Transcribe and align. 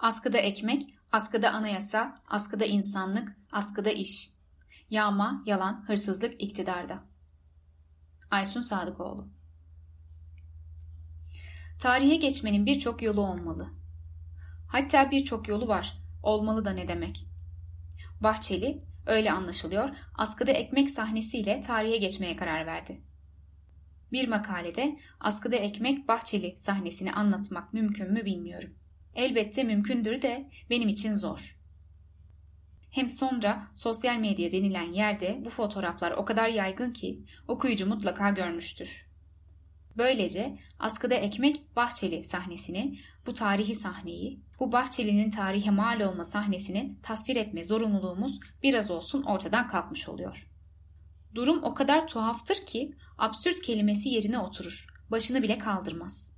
Askıda 0.00 0.38
ekmek, 0.38 0.94
askıda 1.12 1.52
anayasa, 1.52 2.18
askıda 2.28 2.64
insanlık, 2.64 3.36
askıda 3.52 3.90
iş. 3.90 4.30
Yağma, 4.90 5.42
yalan, 5.46 5.84
hırsızlık 5.86 6.42
iktidarda. 6.42 7.04
Aysun 8.30 8.60
Sadıkoğlu 8.60 9.28
Tarihe 11.80 12.16
geçmenin 12.16 12.66
birçok 12.66 13.02
yolu 13.02 13.20
olmalı. 13.20 13.70
Hatta 14.68 15.10
birçok 15.10 15.48
yolu 15.48 15.68
var. 15.68 15.98
Olmalı 16.22 16.64
da 16.64 16.70
ne 16.70 16.88
demek? 16.88 17.26
Bahçeli, 18.20 18.84
öyle 19.06 19.32
anlaşılıyor, 19.32 19.96
askıda 20.14 20.50
ekmek 20.50 20.90
sahnesiyle 20.90 21.60
tarihe 21.60 21.96
geçmeye 21.96 22.36
karar 22.36 22.66
verdi. 22.66 23.02
Bir 24.12 24.28
makalede 24.28 24.98
askıda 25.20 25.56
ekmek 25.56 26.08
Bahçeli 26.08 26.56
sahnesini 26.60 27.12
anlatmak 27.12 27.72
mümkün 27.72 28.12
mü 28.12 28.24
bilmiyorum. 28.24 28.79
Elbette 29.14 29.64
mümkündür 29.64 30.22
de 30.22 30.50
benim 30.70 30.88
için 30.88 31.14
zor. 31.14 31.56
Hem 32.90 33.08
sonra 33.08 33.66
sosyal 33.74 34.16
medya 34.16 34.52
denilen 34.52 34.92
yerde 34.92 35.42
bu 35.44 35.50
fotoğraflar 35.50 36.10
o 36.10 36.24
kadar 36.24 36.48
yaygın 36.48 36.92
ki 36.92 37.20
okuyucu 37.48 37.86
mutlaka 37.86 38.30
görmüştür. 38.30 39.06
Böylece 39.96 40.58
askıda 40.78 41.14
ekmek 41.14 41.76
Bahçeli 41.76 42.24
sahnesini, 42.24 42.98
bu 43.26 43.34
tarihi 43.34 43.74
sahneyi, 43.74 44.40
bu 44.60 44.72
Bahçeli'nin 44.72 45.30
tarihe 45.30 45.70
mal 45.70 46.00
olma 46.00 46.24
sahnesini 46.24 46.96
tasvir 47.02 47.36
etme 47.36 47.64
zorunluluğumuz 47.64 48.40
biraz 48.62 48.90
olsun 48.90 49.22
ortadan 49.22 49.68
kalkmış 49.68 50.08
oluyor. 50.08 50.50
Durum 51.34 51.62
o 51.62 51.74
kadar 51.74 52.06
tuhaftır 52.06 52.66
ki 52.66 52.96
absürt 53.18 53.60
kelimesi 53.60 54.08
yerine 54.08 54.38
oturur, 54.38 54.86
başını 55.10 55.42
bile 55.42 55.58
kaldırmaz. 55.58 56.32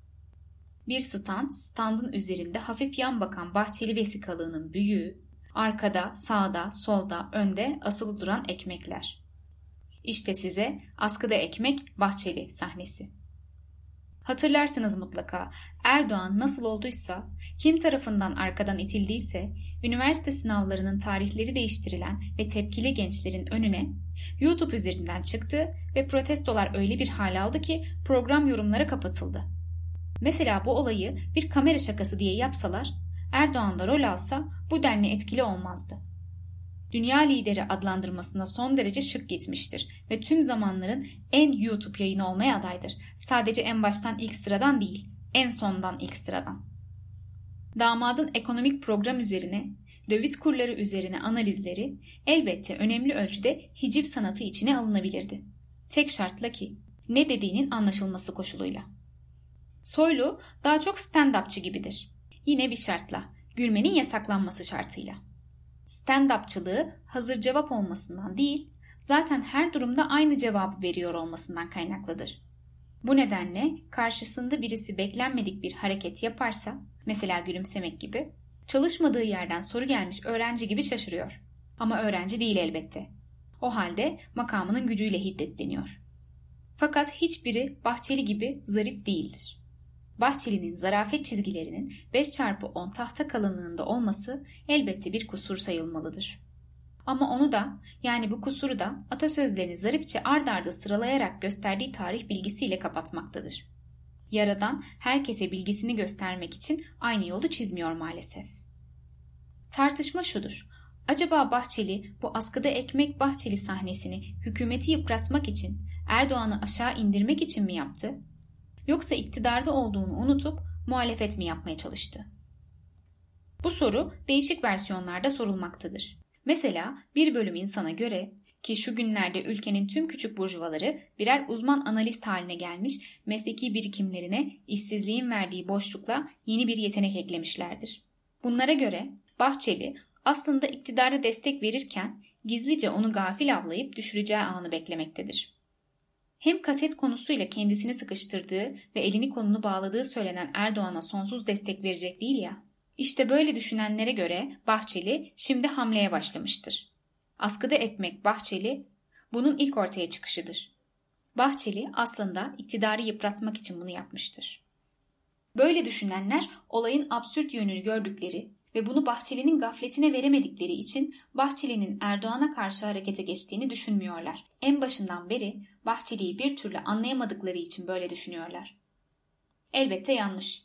Bir 0.89 1.01
stand, 1.01 1.53
standın 1.53 2.13
üzerinde 2.13 2.59
hafif 2.59 2.99
yan 2.99 3.21
bakan 3.21 3.55
bahçeli 3.55 3.97
vesikalığının 3.97 4.73
büyüğü, 4.73 5.19
arkada, 5.55 6.17
sağda, 6.17 6.71
solda, 6.73 7.29
önde 7.33 7.79
asılı 7.83 8.21
duran 8.21 8.45
ekmekler. 8.49 9.23
İşte 10.05 10.35
size 10.35 10.79
askıda 10.99 11.35
ekmek 11.35 11.99
bahçeli 11.99 12.53
sahnesi. 12.53 13.11
Hatırlarsınız 14.23 14.97
mutlaka 14.97 15.51
Erdoğan 15.85 16.39
nasıl 16.39 16.65
olduysa, 16.65 17.29
kim 17.59 17.81
tarafından 17.81 18.37
arkadan 18.37 18.79
itildiyse, 18.79 19.53
üniversite 19.85 20.33
sınavlarının 20.33 20.99
tarihleri 20.99 21.55
değiştirilen 21.55 22.21
ve 22.39 22.49
tepkili 22.49 22.95
gençlerin 22.95 23.53
önüne 23.53 23.87
YouTube 24.41 24.77
üzerinden 24.77 25.23
çıktı 25.23 25.75
ve 25.95 26.07
protestolar 26.07 26.77
öyle 26.77 26.99
bir 26.99 27.09
hal 27.09 27.43
aldı 27.43 27.61
ki 27.61 27.85
program 28.05 28.49
yorumlara 28.49 28.87
kapatıldı. 28.87 29.45
Mesela 30.21 30.65
bu 30.65 30.71
olayı 30.71 31.19
bir 31.35 31.49
kamera 31.49 31.79
şakası 31.79 32.19
diye 32.19 32.35
yapsalar, 32.35 32.89
Erdoğan 33.33 33.79
da 33.79 33.87
rol 33.87 34.03
alsa 34.03 34.49
bu 34.71 34.83
denli 34.83 35.09
etkili 35.09 35.43
olmazdı. 35.43 35.99
Dünya 36.93 37.19
lideri 37.19 37.65
adlandırmasına 37.65 38.47
son 38.47 38.77
derece 38.77 39.03
şık 39.03 39.29
gitmiştir 39.29 39.89
ve 40.11 40.21
tüm 40.21 40.43
zamanların 40.43 41.07
en 41.33 41.53
YouTube 41.53 42.05
yayını 42.05 42.29
olmaya 42.29 42.57
adaydır. 42.57 42.93
Sadece 43.19 43.63
en 43.63 43.83
baştan 43.83 44.19
ilk 44.19 44.35
sıradan 44.35 44.81
değil, 44.81 45.09
en 45.35 45.49
sondan 45.49 45.99
ilk 45.99 46.17
sıradan. 46.17 46.63
Damadın 47.79 48.31
ekonomik 48.35 48.83
program 48.83 49.21
üzerine, 49.21 49.71
döviz 50.11 50.39
kurları 50.39 50.73
üzerine 50.73 51.21
analizleri 51.21 51.95
elbette 52.27 52.77
önemli 52.77 53.15
ölçüde 53.15 53.71
hiciv 53.83 54.03
sanatı 54.03 54.45
içine 54.45 54.79
alınabilirdi. 54.79 55.43
Tek 55.91 56.11
şartla 56.11 56.53
ki 56.53 56.77
ne 57.09 57.29
dediğinin 57.29 57.71
anlaşılması 57.71 58.35
koşuluyla. 58.35 58.83
Soylu 59.85 60.41
daha 60.65 60.81
çok 60.81 60.99
stand-upçı 60.99 61.61
gibidir. 61.61 62.13
Yine 62.47 62.71
bir 62.71 62.77
şartla, 62.77 63.25
gülmenin 63.57 63.95
yasaklanması 63.95 64.65
şartıyla. 64.65 65.15
Stand-upçılığı 65.87 66.93
hazır 67.07 67.41
cevap 67.41 67.73
olmasından 67.73 68.39
değil, 68.39 68.71
zaten 69.01 69.43
her 69.43 69.73
durumda 69.73 70.09
aynı 70.09 70.39
cevabı 70.39 70.83
veriyor 70.83 71.15
olmasından 71.15 71.71
kaynaklıdır. 71.71 72.43
Bu 73.05 73.17
nedenle 73.17 73.71
karşısında 73.91 74.63
birisi 74.63 74.99
beklenmedik 74.99 75.63
bir 75.63 75.73
hareket 75.73 76.23
yaparsa, 76.23 76.81
mesela 77.07 77.41
gülümsemek 77.41 78.01
gibi, 78.01 78.33
çalışmadığı 78.67 79.23
yerden 79.23 79.61
soru 79.61 79.85
gelmiş 79.85 80.21
öğrenci 80.25 80.69
gibi 80.69 80.83
şaşırıyor. 80.83 81.41
Ama 81.79 82.03
öğrenci 82.03 82.41
değil 82.41 82.57
elbette. 82.57 83.11
O 83.61 83.75
halde 83.75 84.21
makamının 84.35 84.87
gücüyle 84.87 85.19
hiddetleniyor. 85.19 86.01
Fakat 86.77 87.15
hiçbiri 87.15 87.79
Bahçeli 87.85 88.25
gibi 88.25 88.63
zarif 88.67 89.07
değildir. 89.07 89.62
Bahçeli'nin 90.19 90.77
zarafet 90.77 91.25
çizgilerinin 91.25 91.95
5x10 92.15 92.95
tahta 92.95 93.29
kalınlığında 93.29 93.87
olması 93.87 94.45
elbette 94.69 95.13
bir 95.13 95.27
kusur 95.27 95.57
sayılmalıdır. 95.57 96.41
Ama 97.07 97.31
onu 97.31 97.53
da 97.53 97.81
yani 98.03 98.31
bu 98.31 98.41
kusuru 98.41 98.79
da 98.79 99.05
atasözlerini 99.11 99.79
zarifçe 99.79 100.23
ard 100.23 100.49
arda 100.49 100.73
sıralayarak 100.73 101.43
gösterdiği 101.43 101.93
tarih 101.93 102.29
bilgisiyle 102.29 102.79
kapatmaktadır. 102.79 103.67
Yaradan 104.31 104.85
herkese 104.99 105.51
bilgisini 105.51 105.97
göstermek 105.97 106.55
için 106.55 106.85
aynı 107.01 107.29
yolu 107.29 107.51
çizmiyor 107.51 107.93
maalesef. 107.93 108.47
Tartışma 109.71 110.23
şudur. 110.23 110.67
Acaba 111.09 111.51
Bahçeli 111.51 112.15
bu 112.23 112.31
askıda 112.35 112.69
ekmek 112.69 113.21
Bahçeli 113.21 113.57
sahnesini 113.57 114.35
hükümeti 114.47 114.91
yıpratmak 114.91 115.49
için, 115.49 115.87
Erdoğan'ı 116.09 116.61
aşağı 116.63 116.99
indirmek 116.99 117.43
için 117.43 117.65
mi 117.65 117.75
yaptı? 117.75 118.15
Yoksa 118.87 119.15
iktidarda 119.15 119.73
olduğunu 119.73 120.13
unutup 120.13 120.61
muhalefet 120.87 121.39
mi 121.39 121.45
yapmaya 121.45 121.77
çalıştı? 121.77 122.27
Bu 123.65 123.71
soru 123.71 124.13
değişik 124.29 124.65
versiyonlarda 124.65 125.31
sorulmaktadır. 125.31 126.19
Mesela 126.45 126.99
bir 127.15 127.35
bölüm 127.35 127.55
insana 127.55 127.91
göre 127.91 128.33
ki 128.63 128.77
şu 128.77 128.97
günlerde 128.97 129.43
ülkenin 129.43 129.87
tüm 129.87 130.09
küçük 130.09 130.39
burjuvaları 130.39 131.01
birer 131.19 131.45
uzman 131.49 131.81
analist 131.81 132.27
haline 132.27 132.55
gelmiş 132.55 133.21
mesleki 133.27 133.75
birikimlerine 133.75 134.53
işsizliğin 134.67 135.31
verdiği 135.31 135.69
boşlukla 135.69 136.29
yeni 136.47 136.67
bir 136.67 136.77
yetenek 136.77 137.17
eklemişlerdir. 137.17 138.03
Bunlara 138.45 138.73
göre 138.73 139.11
Bahçeli 139.39 139.95
aslında 140.25 140.67
iktidara 140.67 141.23
destek 141.23 141.63
verirken 141.63 142.23
gizlice 142.45 142.91
onu 142.91 143.13
gafil 143.13 143.57
avlayıp 143.57 143.97
düşüreceği 143.97 144.41
anı 144.41 144.73
beklemektedir. 144.73 145.55
Hem 146.43 146.63
kaset 146.63 146.97
konusuyla 146.97 147.49
kendisini 147.49 147.95
sıkıştırdığı 147.95 148.75
ve 148.97 149.01
elini 149.01 149.31
kolunu 149.31 149.63
bağladığı 149.63 150.05
söylenen 150.05 150.51
Erdoğan'a 150.55 151.03
sonsuz 151.03 151.47
destek 151.47 151.83
verecek 151.83 152.21
değil 152.21 152.43
ya. 152.43 152.63
İşte 152.99 153.29
böyle 153.29 153.55
düşünenlere 153.57 154.13
göre 154.13 154.57
Bahçeli 154.67 155.33
şimdi 155.37 155.67
hamleye 155.67 156.13
başlamıştır. 156.13 156.91
Askıda 157.39 157.75
etmek 157.75 158.25
Bahçeli 158.25 158.87
bunun 159.33 159.59
ilk 159.59 159.77
ortaya 159.77 160.11
çıkışıdır. 160.11 160.73
Bahçeli 161.37 161.91
aslında 161.93 162.55
iktidarı 162.59 163.03
yıpratmak 163.03 163.57
için 163.57 163.81
bunu 163.81 163.91
yapmıştır. 163.91 164.63
Böyle 165.57 165.85
düşünenler 165.85 166.49
olayın 166.69 167.07
absürt 167.11 167.55
yönünü 167.55 167.81
gördükleri 167.81 168.49
ve 168.75 168.87
bunu 168.87 169.07
Bahçeli'nin 169.07 169.59
gafletine 169.59 170.13
veremedikleri 170.13 170.73
için 170.73 171.15
Bahçeli'nin 171.35 171.99
Erdoğan'a 172.01 172.55
karşı 172.55 172.87
harekete 172.87 173.23
geçtiğini 173.23 173.71
düşünmüyorlar. 173.71 174.45
En 174.63 174.81
başından 174.81 175.31
beri 175.31 175.57
Bahçeli'yi 175.87 176.39
bir 176.39 176.57
türlü 176.57 176.79
anlayamadıkları 176.79 177.59
için 177.59 177.87
böyle 177.87 178.11
düşünüyorlar. 178.11 178.77
Elbette 179.73 180.13
yanlış. 180.13 180.63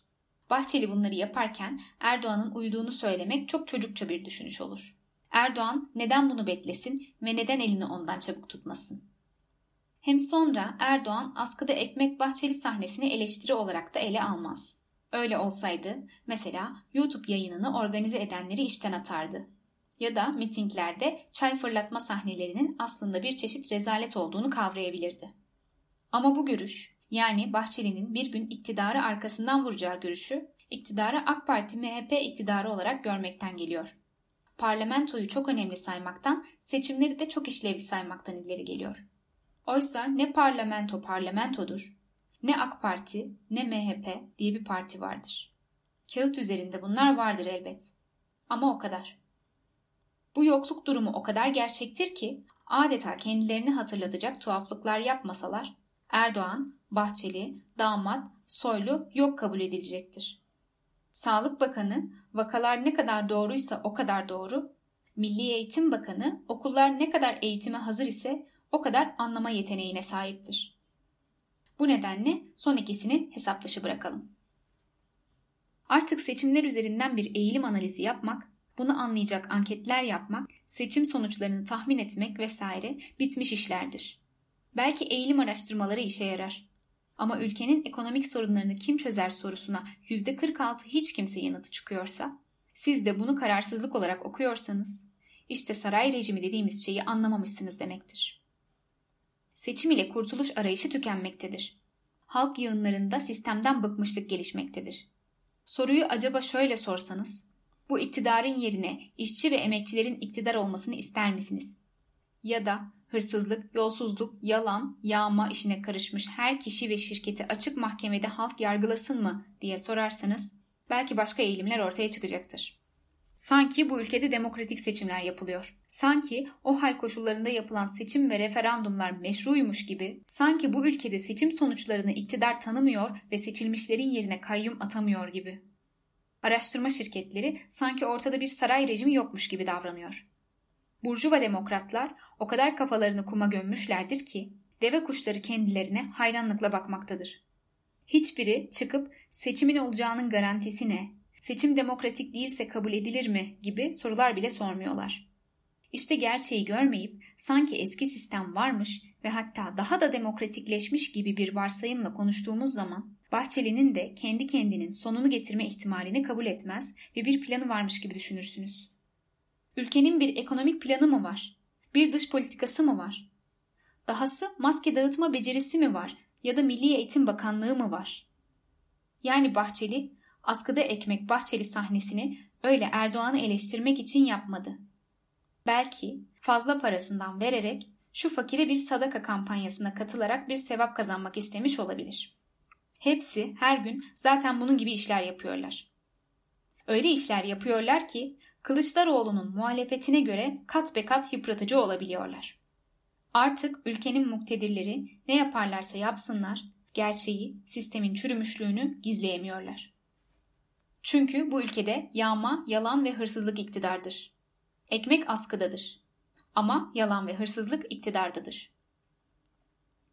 Bahçeli 0.49 0.91
bunları 0.91 1.15
yaparken 1.15 1.81
Erdoğan'ın 1.99 2.51
uyuduğunu 2.51 2.91
söylemek 2.91 3.49
çok 3.49 3.67
çocukça 3.67 4.09
bir 4.09 4.25
düşünüş 4.25 4.61
olur. 4.61 4.95
Erdoğan 5.31 5.91
neden 5.95 6.29
bunu 6.29 6.47
beklesin 6.47 7.07
ve 7.21 7.35
neden 7.35 7.59
elini 7.59 7.85
ondan 7.85 8.19
çabuk 8.19 8.49
tutmasın? 8.49 9.03
Hem 10.01 10.19
sonra 10.19 10.75
Erdoğan 10.79 11.33
askıda 11.35 11.73
ekmek 11.73 12.19
bahçeli 12.19 12.53
sahnesini 12.53 13.13
eleştiri 13.13 13.53
olarak 13.53 13.95
da 13.95 13.99
ele 13.99 14.23
almaz. 14.23 14.76
Öyle 15.11 15.37
olsaydı 15.37 15.97
mesela 16.27 16.75
YouTube 16.93 17.31
yayınını 17.31 17.77
organize 17.77 18.19
edenleri 18.19 18.61
işten 18.61 18.91
atardı. 18.91 19.47
Ya 19.99 20.15
da 20.15 20.27
mitinglerde 20.27 21.19
çay 21.33 21.57
fırlatma 21.57 21.99
sahnelerinin 21.99 22.75
aslında 22.79 23.23
bir 23.23 23.37
çeşit 23.37 23.71
rezalet 23.71 24.17
olduğunu 24.17 24.49
kavrayabilirdi. 24.49 25.33
Ama 26.11 26.35
bu 26.35 26.45
görüş 26.45 26.97
yani 27.11 27.53
Bahçeli'nin 27.53 28.13
bir 28.13 28.31
gün 28.31 28.47
iktidarı 28.47 29.03
arkasından 29.03 29.65
vuracağı 29.65 29.99
görüşü 29.99 30.47
iktidarı 30.69 31.17
AK 31.25 31.47
Parti 31.47 31.77
MHP 31.77 32.13
iktidarı 32.21 32.71
olarak 32.71 33.03
görmekten 33.03 33.57
geliyor. 33.57 33.97
Parlamentoyu 34.57 35.27
çok 35.27 35.49
önemli 35.49 35.77
saymaktan, 35.77 36.45
seçimleri 36.63 37.19
de 37.19 37.29
çok 37.29 37.47
işlevli 37.47 37.81
saymaktan 37.81 38.35
ileri 38.35 38.65
geliyor. 38.65 39.05
Oysa 39.65 40.03
ne 40.03 40.31
parlamento 40.31 41.01
parlamentodur, 41.01 41.96
ne 42.43 42.61
AK 42.61 42.81
Parti 42.81 43.31
ne 43.49 43.63
MHP 43.63 44.37
diye 44.37 44.53
bir 44.53 44.65
parti 44.65 45.01
vardır. 45.01 45.53
Kağıt 46.13 46.37
üzerinde 46.37 46.81
bunlar 46.81 47.17
vardır 47.17 47.45
elbet. 47.45 47.91
Ama 48.49 48.75
o 48.75 48.77
kadar. 48.77 49.17
Bu 50.35 50.45
yokluk 50.45 50.85
durumu 50.85 51.11
o 51.13 51.23
kadar 51.23 51.47
gerçektir 51.47 52.15
ki 52.15 52.43
adeta 52.67 53.17
kendilerini 53.17 53.71
hatırlatacak 53.71 54.41
tuhaflıklar 54.41 54.99
yapmasalar 54.99 55.73
Erdoğan, 56.09 56.75
Bahçeli, 56.91 57.57
damat, 57.77 58.31
soylu 58.47 59.09
yok 59.13 59.39
kabul 59.39 59.59
edilecektir. 59.59 60.41
Sağlık 61.11 61.61
Bakanı 61.61 62.09
vakalar 62.33 62.85
ne 62.85 62.93
kadar 62.93 63.29
doğruysa 63.29 63.81
o 63.83 63.93
kadar 63.93 64.29
doğru, 64.29 64.71
Milli 65.15 65.41
Eğitim 65.41 65.91
Bakanı 65.91 66.43
okullar 66.47 66.99
ne 66.99 67.09
kadar 67.09 67.37
eğitime 67.41 67.77
hazır 67.77 68.05
ise 68.05 68.47
o 68.71 68.81
kadar 68.81 69.15
anlama 69.17 69.49
yeteneğine 69.49 70.03
sahiptir. 70.03 70.76
Bu 71.79 71.87
nedenle 71.87 72.41
son 72.55 72.77
ikisini 72.77 73.29
hesap 73.31 73.63
dışı 73.63 73.83
bırakalım. 73.83 74.31
Artık 75.89 76.21
seçimler 76.21 76.63
üzerinden 76.63 77.17
bir 77.17 77.35
eğilim 77.35 77.65
analizi 77.65 78.01
yapmak, 78.01 78.51
bunu 78.77 79.01
anlayacak 79.01 79.51
anketler 79.51 80.03
yapmak, 80.03 80.49
seçim 80.67 81.05
sonuçlarını 81.05 81.65
tahmin 81.65 81.97
etmek 81.97 82.39
vesaire 82.39 82.97
bitmiş 83.19 83.51
işlerdir. 83.51 84.19
Belki 84.75 85.05
eğilim 85.05 85.39
araştırmaları 85.39 85.99
işe 85.99 86.25
yarar. 86.25 86.67
Ama 87.17 87.39
ülkenin 87.39 87.85
ekonomik 87.85 88.27
sorunlarını 88.27 88.75
kim 88.75 88.97
çözer 88.97 89.29
sorusuna 89.29 89.87
%46 90.09 90.83
hiç 90.85 91.13
kimse 91.13 91.39
yanıtı 91.39 91.71
çıkıyorsa, 91.71 92.39
siz 92.73 93.05
de 93.05 93.19
bunu 93.19 93.35
kararsızlık 93.35 93.95
olarak 93.95 94.25
okuyorsanız, 94.25 95.05
işte 95.49 95.73
saray 95.73 96.13
rejimi 96.13 96.43
dediğimiz 96.43 96.85
şeyi 96.85 97.03
anlamamışsınız 97.03 97.79
demektir. 97.79 98.41
Seçim 99.67 99.91
ile 99.91 100.09
kurtuluş 100.09 100.49
arayışı 100.55 100.89
tükenmektedir. 100.89 101.77
Halk 102.25 102.59
yığınlarında 102.59 103.19
sistemden 103.19 103.83
bıkmışlık 103.83 104.29
gelişmektedir. 104.29 105.07
Soruyu 105.65 106.05
acaba 106.05 106.41
şöyle 106.41 106.77
sorsanız, 106.77 107.45
bu 107.89 107.99
iktidarın 107.99 108.59
yerine 108.59 109.01
işçi 109.17 109.51
ve 109.51 109.55
emekçilerin 109.55 110.19
iktidar 110.21 110.55
olmasını 110.55 110.95
ister 110.95 111.33
misiniz? 111.33 111.77
Ya 112.43 112.65
da 112.65 112.81
hırsızlık, 113.07 113.75
yolsuzluk, 113.75 114.35
yalan, 114.41 114.97
yağma 115.03 115.49
işine 115.49 115.81
karışmış 115.81 116.27
her 116.29 116.59
kişi 116.59 116.89
ve 116.89 116.97
şirketi 116.97 117.45
açık 117.47 117.77
mahkemede 117.77 118.27
halk 118.27 118.59
yargılasın 118.59 119.21
mı 119.21 119.45
diye 119.61 119.77
sorarsanız 119.77 120.53
belki 120.89 121.17
başka 121.17 121.43
eğilimler 121.43 121.79
ortaya 121.79 122.11
çıkacaktır. 122.11 122.76
Sanki 123.37 123.89
bu 123.89 124.01
ülkede 124.01 124.31
demokratik 124.31 124.79
seçimler 124.79 125.21
yapılıyor. 125.21 125.77
Sanki 125.87 126.47
o 126.63 126.81
hal 126.81 126.97
koşullarında 126.97 127.49
yapılan 127.49 127.87
seçim 127.87 128.29
ve 128.29 128.39
referandumlar 128.39 129.11
meşruymuş 129.11 129.85
gibi, 129.85 130.23
sanki 130.27 130.73
bu 130.73 130.87
ülkede 130.87 131.19
seçim 131.19 131.51
sonuçlarını 131.51 132.11
iktidar 132.11 132.61
tanımıyor 132.61 133.19
ve 133.31 133.37
seçilmişlerin 133.37 134.09
yerine 134.09 134.41
kayyum 134.41 134.77
atamıyor 134.81 135.27
gibi. 135.27 135.61
Araştırma 136.43 136.89
şirketleri 136.89 137.61
sanki 137.69 138.05
ortada 138.05 138.41
bir 138.41 138.47
saray 138.47 138.87
rejimi 138.87 139.13
yokmuş 139.13 139.47
gibi 139.47 139.67
davranıyor. 139.67 140.27
Burjuva 141.03 141.41
demokratlar 141.41 142.15
o 142.39 142.47
kadar 142.47 142.77
kafalarını 142.77 143.25
kuma 143.25 143.47
gömmüşlerdir 143.47 144.25
ki 144.25 144.53
deve 144.81 145.03
kuşları 145.03 145.41
kendilerine 145.41 146.09
hayranlıkla 146.13 146.71
bakmaktadır. 146.71 147.43
Hiçbiri 148.07 148.69
çıkıp 148.71 149.15
seçimin 149.31 149.75
olacağının 149.77 150.29
garantisi 150.29 150.89
ne, 150.89 151.16
seçim 151.47 151.77
demokratik 151.77 152.33
değilse 152.33 152.67
kabul 152.67 152.93
edilir 152.93 153.27
mi 153.27 153.55
gibi 153.63 153.93
sorular 153.93 154.35
bile 154.35 154.49
sormuyorlar. 154.49 155.27
İşte 155.93 156.15
gerçeği 156.15 156.65
görmeyip 156.65 157.23
sanki 157.37 157.77
eski 157.77 158.07
sistem 158.07 158.55
varmış 158.55 159.01
ve 159.23 159.29
hatta 159.29 159.77
daha 159.77 160.01
da 160.01 160.13
demokratikleşmiş 160.13 161.11
gibi 161.11 161.37
bir 161.37 161.55
varsayımla 161.55 162.13
konuştuğumuz 162.13 162.73
zaman 162.73 163.09
Bahçeli'nin 163.31 163.95
de 163.95 164.15
kendi 164.15 164.47
kendinin 164.47 164.89
sonunu 164.89 165.29
getirme 165.29 165.67
ihtimalini 165.67 166.21
kabul 166.21 166.45
etmez 166.45 166.95
ve 167.17 167.25
bir 167.25 167.41
planı 167.41 167.69
varmış 167.69 168.01
gibi 168.01 168.15
düşünürsünüz. 168.15 168.91
Ülkenin 169.77 170.19
bir 170.19 170.37
ekonomik 170.37 170.81
planı 170.81 171.07
mı 171.07 171.23
var? 171.23 171.55
Bir 171.95 172.13
dış 172.13 172.29
politikası 172.29 172.83
mı 172.83 172.97
var? 172.97 173.29
Dahası 174.07 174.45
maske 174.59 174.95
dağıtma 174.95 175.33
becerisi 175.33 175.77
mi 175.77 175.93
var 175.93 176.17
ya 176.43 176.57
da 176.57 176.61
Milli 176.61 176.93
Eğitim 176.93 177.27
Bakanlığı 177.27 177.75
mı 177.75 177.91
var? 177.91 178.25
Yani 179.23 179.55
Bahçeli, 179.55 180.16
askıda 180.47 180.81
ekmek 180.81 181.29
Bahçeli 181.29 181.65
sahnesini 181.65 182.37
öyle 182.63 182.89
Erdoğan'ı 182.91 183.39
eleştirmek 183.39 183.99
için 183.99 184.25
yapmadı. 184.25 184.77
Belki 185.65 186.19
fazla 186.41 186.79
parasından 186.79 187.41
vererek 187.41 187.87
şu 188.13 188.35
fakire 188.35 188.69
bir 188.69 188.75
sadaka 188.75 189.21
kampanyasına 189.21 189.93
katılarak 189.93 190.49
bir 190.49 190.57
sevap 190.57 190.95
kazanmak 190.95 191.37
istemiş 191.37 191.79
olabilir. 191.79 192.37
Hepsi 192.99 193.55
her 193.59 193.77
gün 193.77 194.05
zaten 194.15 194.61
bunun 194.61 194.77
gibi 194.77 194.91
işler 194.91 195.23
yapıyorlar. 195.23 195.87
Öyle 196.87 197.11
işler 197.11 197.43
yapıyorlar 197.43 198.07
ki 198.07 198.37
Kılıçdaroğlu'nun 198.63 199.55
muhalefetine 199.55 200.21
göre 200.21 200.57
kat 200.67 200.95
be 200.95 201.05
kat 201.05 201.33
yıpratıcı 201.33 201.79
olabiliyorlar. 201.79 202.59
Artık 203.33 203.79
ülkenin 203.85 204.29
muktedirleri 204.29 205.09
ne 205.27 205.35
yaparlarsa 205.35 205.97
yapsınlar, 205.97 206.63
gerçeği, 206.93 207.57
sistemin 207.67 208.13
çürümüşlüğünü 208.13 208.95
gizleyemiyorlar. 209.01 209.96
Çünkü 211.03 211.51
bu 211.51 211.61
ülkede 211.61 212.11
yağma, 212.13 212.65
yalan 212.67 213.05
ve 213.05 213.13
hırsızlık 213.13 213.59
iktidardır. 213.59 214.31
Ekmek 214.89 215.29
askıdadır. 215.29 215.99
Ama 216.55 216.91
yalan 216.95 217.27
ve 217.27 217.35
hırsızlık 217.35 217.85
iktidardadır. 217.89 218.71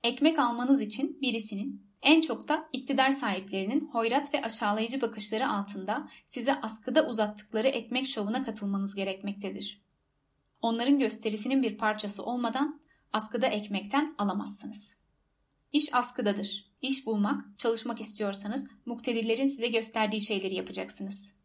Ekmek 0.02 0.38
almanız 0.38 0.80
için 0.80 1.18
birisinin 1.20 1.86
en 2.02 2.20
çok 2.20 2.48
da 2.48 2.68
iktidar 2.72 3.10
sahiplerinin 3.10 3.88
hoyrat 3.92 4.34
ve 4.34 4.42
aşağılayıcı 4.42 5.00
bakışları 5.00 5.48
altında 5.48 6.08
size 6.28 6.60
askıda 6.60 7.06
uzattıkları 7.06 7.68
ekmek 7.68 8.08
şovuna 8.08 8.44
katılmanız 8.44 8.94
gerekmektedir. 8.94 9.80
Onların 10.62 10.98
gösterisinin 10.98 11.62
bir 11.62 11.78
parçası 11.78 12.24
olmadan 12.24 12.80
askıda 13.12 13.46
ekmekten 13.46 14.14
alamazsınız. 14.18 14.98
İş 15.72 15.94
askıdadır. 15.94 16.64
İş 16.84 17.06
bulmak, 17.06 17.58
çalışmak 17.58 18.00
istiyorsanız 18.00 18.66
muktedirlerin 18.86 19.46
size 19.46 19.68
gösterdiği 19.68 20.20
şeyleri 20.20 20.54
yapacaksınız. 20.54 21.36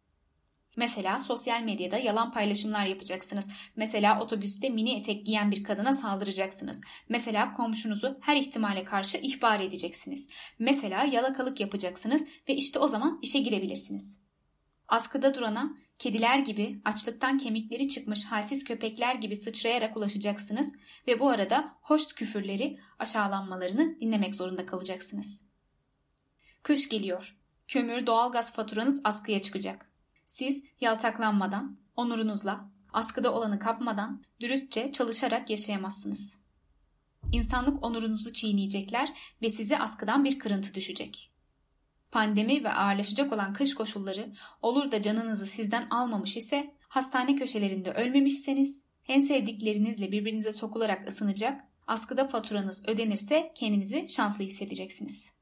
Mesela 0.78 1.20
sosyal 1.20 1.62
medyada 1.62 1.98
yalan 1.98 2.32
paylaşımlar 2.32 2.86
yapacaksınız. 2.86 3.48
Mesela 3.76 4.22
otobüste 4.22 4.70
mini 4.70 5.00
etek 5.00 5.26
giyen 5.26 5.52
bir 5.52 5.64
kadına 5.64 5.94
saldıracaksınız. 5.94 6.82
Mesela 7.10 7.54
komşunuzu 7.54 8.18
her 8.22 8.36
ihtimale 8.36 8.84
karşı 8.84 9.18
ihbar 9.18 9.60
edeceksiniz. 9.60 10.30
Mesela 10.60 11.04
yalakalık 11.04 11.60
yapacaksınız 11.60 12.22
ve 12.50 12.56
işte 12.56 12.80
o 12.80 12.88
zaman 12.88 13.20
işe 13.22 13.40
girebilirsiniz. 13.40 14.22
Askıda 14.88 15.34
durana 15.34 15.76
kediler 16.00 16.40
gibi 16.40 16.82
açlıktan 16.86 17.38
kemikleri 17.38 17.90
çıkmış 17.90 18.26
halsiz 18.26 18.64
köpekler 18.64 19.16
gibi 19.16 19.38
sıçrayarak 19.38 19.98
ulaşacaksınız 19.98 20.74
ve 21.10 21.20
bu 21.20 21.30
arada 21.30 21.76
hoş 21.82 22.08
küfürleri, 22.08 22.80
aşağılanmalarını 23.00 24.00
dinlemek 24.02 24.36
zorunda 24.36 24.66
kalacaksınız. 24.66 25.46
Kış 26.64 26.90
geliyor. 26.90 27.36
Kömür, 27.68 28.08
doğalgaz 28.08 28.54
faturanız 28.54 29.02
askıya 29.04 29.42
çıkacak. 29.42 29.92
Siz 30.26 30.64
yaltaklanmadan, 30.82 31.80
onurunuzla, 31.96 32.70
askıda 32.94 33.34
olanı 33.34 33.60
kapmadan, 33.60 34.24
dürüstçe 34.40 34.92
çalışarak 34.92 35.50
yaşayamazsınız. 35.50 36.42
İnsanlık 37.32 37.86
onurunuzu 37.86 38.34
çiğneyecekler 38.34 39.14
ve 39.42 39.50
size 39.50 39.80
askıdan 39.80 40.24
bir 40.24 40.40
kırıntı 40.40 40.74
düşecek. 40.74 41.32
Pandemi 42.12 42.64
ve 42.64 42.74
ağırlaşacak 42.74 43.34
olan 43.34 43.54
kış 43.54 43.74
koşulları 43.74 44.34
olur 44.62 44.92
da 44.92 45.02
canınızı 45.02 45.48
sizden 45.48 45.90
almamış 45.90 46.38
ise, 46.38 46.76
hastane 46.88 47.36
köşelerinde 47.36 47.92
ölmemişseniz, 47.92 48.89
en 49.10 49.22
sevdiklerinizle 49.22 50.12
birbirinize 50.12 50.52
sokularak 50.52 51.10
ısınacak, 51.10 51.62
askıda 51.88 52.28
faturanız 52.28 52.84
ödenirse 52.88 53.52
kendinizi 53.56 54.10
şanslı 54.10 54.44
hissedeceksiniz.'' 54.44 55.40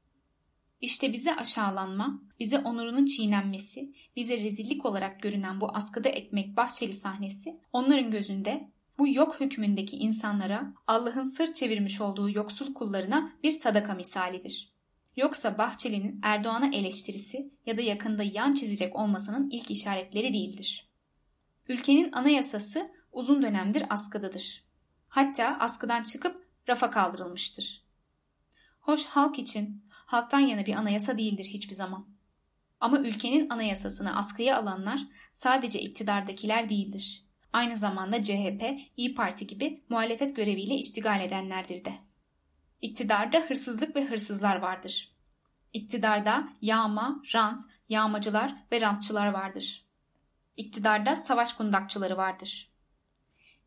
İşte 0.80 1.12
bize 1.12 1.36
aşağılanma, 1.36 2.22
bize 2.40 2.58
onurunun 2.58 3.06
çiğnenmesi, 3.06 3.92
bize 4.16 4.36
rezillik 4.36 4.86
olarak 4.86 5.22
görünen 5.22 5.60
bu 5.60 5.76
askıda 5.76 6.08
ekmek 6.08 6.56
bahçeli 6.56 6.92
sahnesi 6.92 7.60
onların 7.72 8.10
gözünde 8.10 8.70
bu 8.98 9.08
yok 9.08 9.40
hükmündeki 9.40 9.96
insanlara 9.96 10.74
Allah'ın 10.86 11.24
sırt 11.24 11.56
çevirmiş 11.56 12.00
olduğu 12.00 12.30
yoksul 12.30 12.74
kullarına 12.74 13.32
bir 13.42 13.50
sadaka 13.50 13.94
misalidir. 13.94 14.72
Yoksa 15.16 15.58
Bahçeli'nin 15.58 16.20
Erdoğan'a 16.22 16.70
eleştirisi 16.76 17.50
ya 17.66 17.78
da 17.78 17.82
yakında 17.82 18.22
yan 18.22 18.54
çizecek 18.54 18.96
olmasının 18.96 19.50
ilk 19.50 19.70
işaretleri 19.70 20.32
değildir. 20.32 20.88
Ülkenin 21.68 22.12
anayasası 22.12 22.90
uzun 23.12 23.42
dönemdir 23.42 23.82
askıdadır. 23.90 24.64
Hatta 25.08 25.56
askıdan 25.60 26.02
çıkıp 26.02 26.48
rafa 26.68 26.90
kaldırılmıştır. 26.90 27.82
Hoş 28.80 29.04
halk 29.04 29.38
için 29.38 29.84
halktan 29.90 30.40
yana 30.40 30.66
bir 30.66 30.74
anayasa 30.74 31.18
değildir 31.18 31.44
hiçbir 31.44 31.74
zaman. 31.74 32.06
Ama 32.80 32.98
ülkenin 32.98 33.50
anayasasını 33.50 34.16
askıya 34.16 34.58
alanlar 34.58 35.00
sadece 35.32 35.80
iktidardakiler 35.80 36.68
değildir. 36.68 37.24
Aynı 37.52 37.76
zamanda 37.76 38.22
CHP, 38.22 38.80
İyi 38.96 39.14
Parti 39.14 39.46
gibi 39.46 39.84
muhalefet 39.88 40.36
göreviyle 40.36 40.74
iştigal 40.74 41.20
edenlerdir 41.20 41.84
de. 41.84 41.94
İktidarda 42.80 43.38
hırsızlık 43.38 43.96
ve 43.96 44.04
hırsızlar 44.04 44.56
vardır. 44.56 45.12
İktidarda 45.72 46.48
yağma, 46.62 47.22
rant, 47.34 47.60
yağmacılar 47.88 48.54
ve 48.72 48.80
rantçılar 48.80 49.26
vardır. 49.26 49.84
İktidarda 50.56 51.16
savaş 51.16 51.52
kundakçıları 51.52 52.16
vardır. 52.16 52.68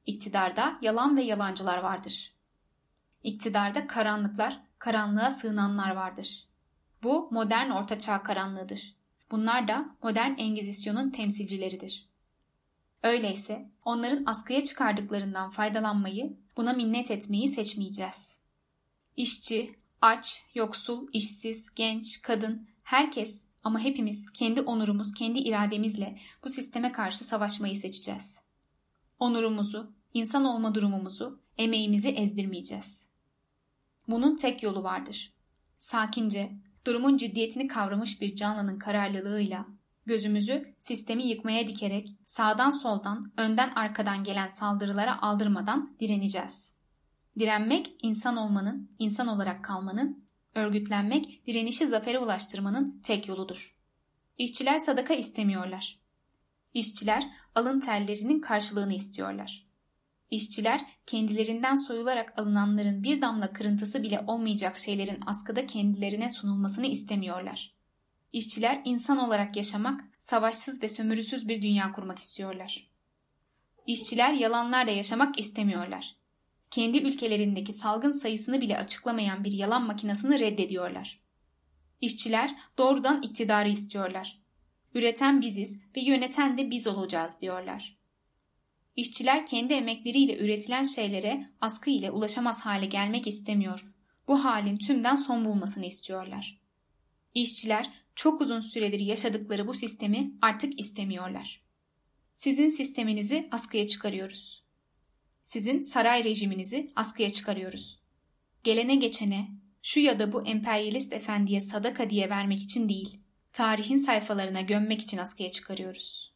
İktidarda 0.05 0.77
yalan 0.81 1.17
ve 1.17 1.21
yalancılar 1.21 1.77
vardır. 1.77 2.33
İktidarda 3.23 3.87
karanlıklar, 3.87 4.59
karanlığa 4.79 5.31
sığınanlar 5.31 5.91
vardır. 5.95 6.47
Bu 7.03 7.29
modern 7.31 7.69
ortaçağ 7.69 8.23
karanlığıdır. 8.23 8.95
Bunlar 9.31 9.67
da 9.67 9.95
modern 10.03 10.37
engizisyonun 10.37 11.09
temsilcileridir. 11.09 12.09
Öyleyse 13.03 13.69
onların 13.85 14.23
askıya 14.25 14.63
çıkardıklarından 14.63 15.49
faydalanmayı, 15.49 16.37
buna 16.57 16.73
minnet 16.73 17.11
etmeyi 17.11 17.49
seçmeyeceğiz. 17.49 18.39
İşçi, 19.17 19.75
aç, 20.01 20.43
yoksul, 20.55 21.07
işsiz, 21.13 21.75
genç, 21.75 22.21
kadın, 22.21 22.67
herkes 22.83 23.45
ama 23.63 23.79
hepimiz 23.79 24.31
kendi 24.33 24.61
onurumuz, 24.61 25.13
kendi 25.13 25.39
irademizle 25.39 26.19
bu 26.43 26.49
sisteme 26.49 26.91
karşı 26.91 27.23
savaşmayı 27.23 27.75
seçeceğiz. 27.75 28.39
Onurumuzu, 29.21 29.93
insan 30.13 30.45
olma 30.45 30.75
durumumuzu, 30.75 31.41
emeğimizi 31.57 32.09
ezdirmeyeceğiz. 32.09 33.09
Bunun 34.07 34.37
tek 34.37 34.63
yolu 34.63 34.83
vardır. 34.83 35.33
Sakince, 35.79 36.51
durumun 36.85 37.17
ciddiyetini 37.17 37.67
kavramış 37.67 38.21
bir 38.21 38.35
canlının 38.35 38.79
kararlılığıyla 38.79 39.65
gözümüzü 40.05 40.75
sistemi 40.79 41.27
yıkmaya 41.27 41.67
dikerek 41.67 42.09
sağdan 42.25 42.69
soldan, 42.69 43.31
önden 43.37 43.69
arkadan 43.69 44.23
gelen 44.23 44.49
saldırılara 44.49 45.21
aldırmadan 45.21 45.95
direneceğiz. 45.99 46.75
Direnmek 47.39 47.95
insan 48.01 48.37
olmanın, 48.37 48.91
insan 48.99 49.27
olarak 49.27 49.63
kalmanın, 49.63 50.25
örgütlenmek 50.55 51.47
direnişi 51.47 51.87
zafere 51.87 52.19
ulaştırmanın 52.19 53.01
tek 53.03 53.27
yoludur. 53.27 53.75
İşçiler 54.37 54.77
sadaka 54.77 55.13
istemiyorlar. 55.13 56.00
İşçiler 56.73 57.23
alın 57.55 57.79
terlerinin 57.79 58.39
karşılığını 58.39 58.93
istiyorlar. 58.93 59.65
İşçiler 60.31 60.81
kendilerinden 61.05 61.75
soyularak 61.75 62.39
alınanların 62.39 63.03
bir 63.03 63.21
damla 63.21 63.53
kırıntısı 63.53 64.03
bile 64.03 64.23
olmayacak 64.27 64.77
şeylerin 64.77 65.19
askıda 65.25 65.65
kendilerine 65.65 66.29
sunulmasını 66.29 66.87
istemiyorlar. 66.87 67.73
İşçiler 68.33 68.81
insan 68.85 69.17
olarak 69.17 69.55
yaşamak, 69.55 70.03
savaşsız 70.17 70.83
ve 70.83 70.89
sömürüsüz 70.89 71.47
bir 71.47 71.61
dünya 71.61 71.91
kurmak 71.91 72.19
istiyorlar. 72.19 72.87
İşçiler 73.87 74.33
yalanlarla 74.33 74.91
yaşamak 74.91 75.39
istemiyorlar. 75.39 76.15
Kendi 76.71 76.97
ülkelerindeki 76.97 77.73
salgın 77.73 78.11
sayısını 78.11 78.61
bile 78.61 78.77
açıklamayan 78.77 79.43
bir 79.43 79.51
yalan 79.51 79.83
makinesini 79.83 80.39
reddediyorlar. 80.39 81.19
İşçiler 82.01 82.55
doğrudan 82.77 83.21
iktidarı 83.21 83.69
istiyorlar. 83.69 84.40
Üreten 84.93 85.41
biziz 85.41 85.81
ve 85.95 86.01
yöneten 86.01 86.57
de 86.57 86.71
biz 86.71 86.87
olacağız 86.87 87.41
diyorlar. 87.41 87.97
İşçiler 88.95 89.47
kendi 89.47 89.73
emekleriyle 89.73 90.37
üretilen 90.37 90.83
şeylere 90.83 91.49
askı 91.61 91.89
ile 91.89 92.11
ulaşamaz 92.11 92.59
hale 92.59 92.85
gelmek 92.85 93.27
istemiyor. 93.27 93.85
Bu 94.27 94.45
halin 94.45 94.77
tümden 94.77 95.15
son 95.15 95.45
bulmasını 95.45 95.85
istiyorlar. 95.85 96.61
İşçiler 97.33 97.89
çok 98.15 98.41
uzun 98.41 98.59
süredir 98.59 98.99
yaşadıkları 98.99 99.67
bu 99.67 99.73
sistemi 99.73 100.31
artık 100.41 100.79
istemiyorlar. 100.79 101.61
Sizin 102.35 102.69
sisteminizi 102.69 103.47
askıya 103.51 103.87
çıkarıyoruz. 103.87 104.63
Sizin 105.43 105.81
saray 105.81 106.23
rejiminizi 106.23 106.91
askıya 106.95 107.29
çıkarıyoruz. 107.29 107.99
Gelene 108.63 108.95
geçene, 108.95 109.47
şu 109.83 109.99
ya 109.99 110.19
da 110.19 110.33
bu 110.33 110.47
emperyalist 110.47 111.13
efendiye 111.13 111.61
sadaka 111.61 112.09
diye 112.09 112.29
vermek 112.29 112.63
için 112.63 112.89
değil, 112.89 113.20
tarihin 113.53 113.97
sayfalarına 113.97 114.61
gömmek 114.61 115.01
için 115.01 115.17
askıya 115.17 115.49
çıkarıyoruz. 115.49 116.30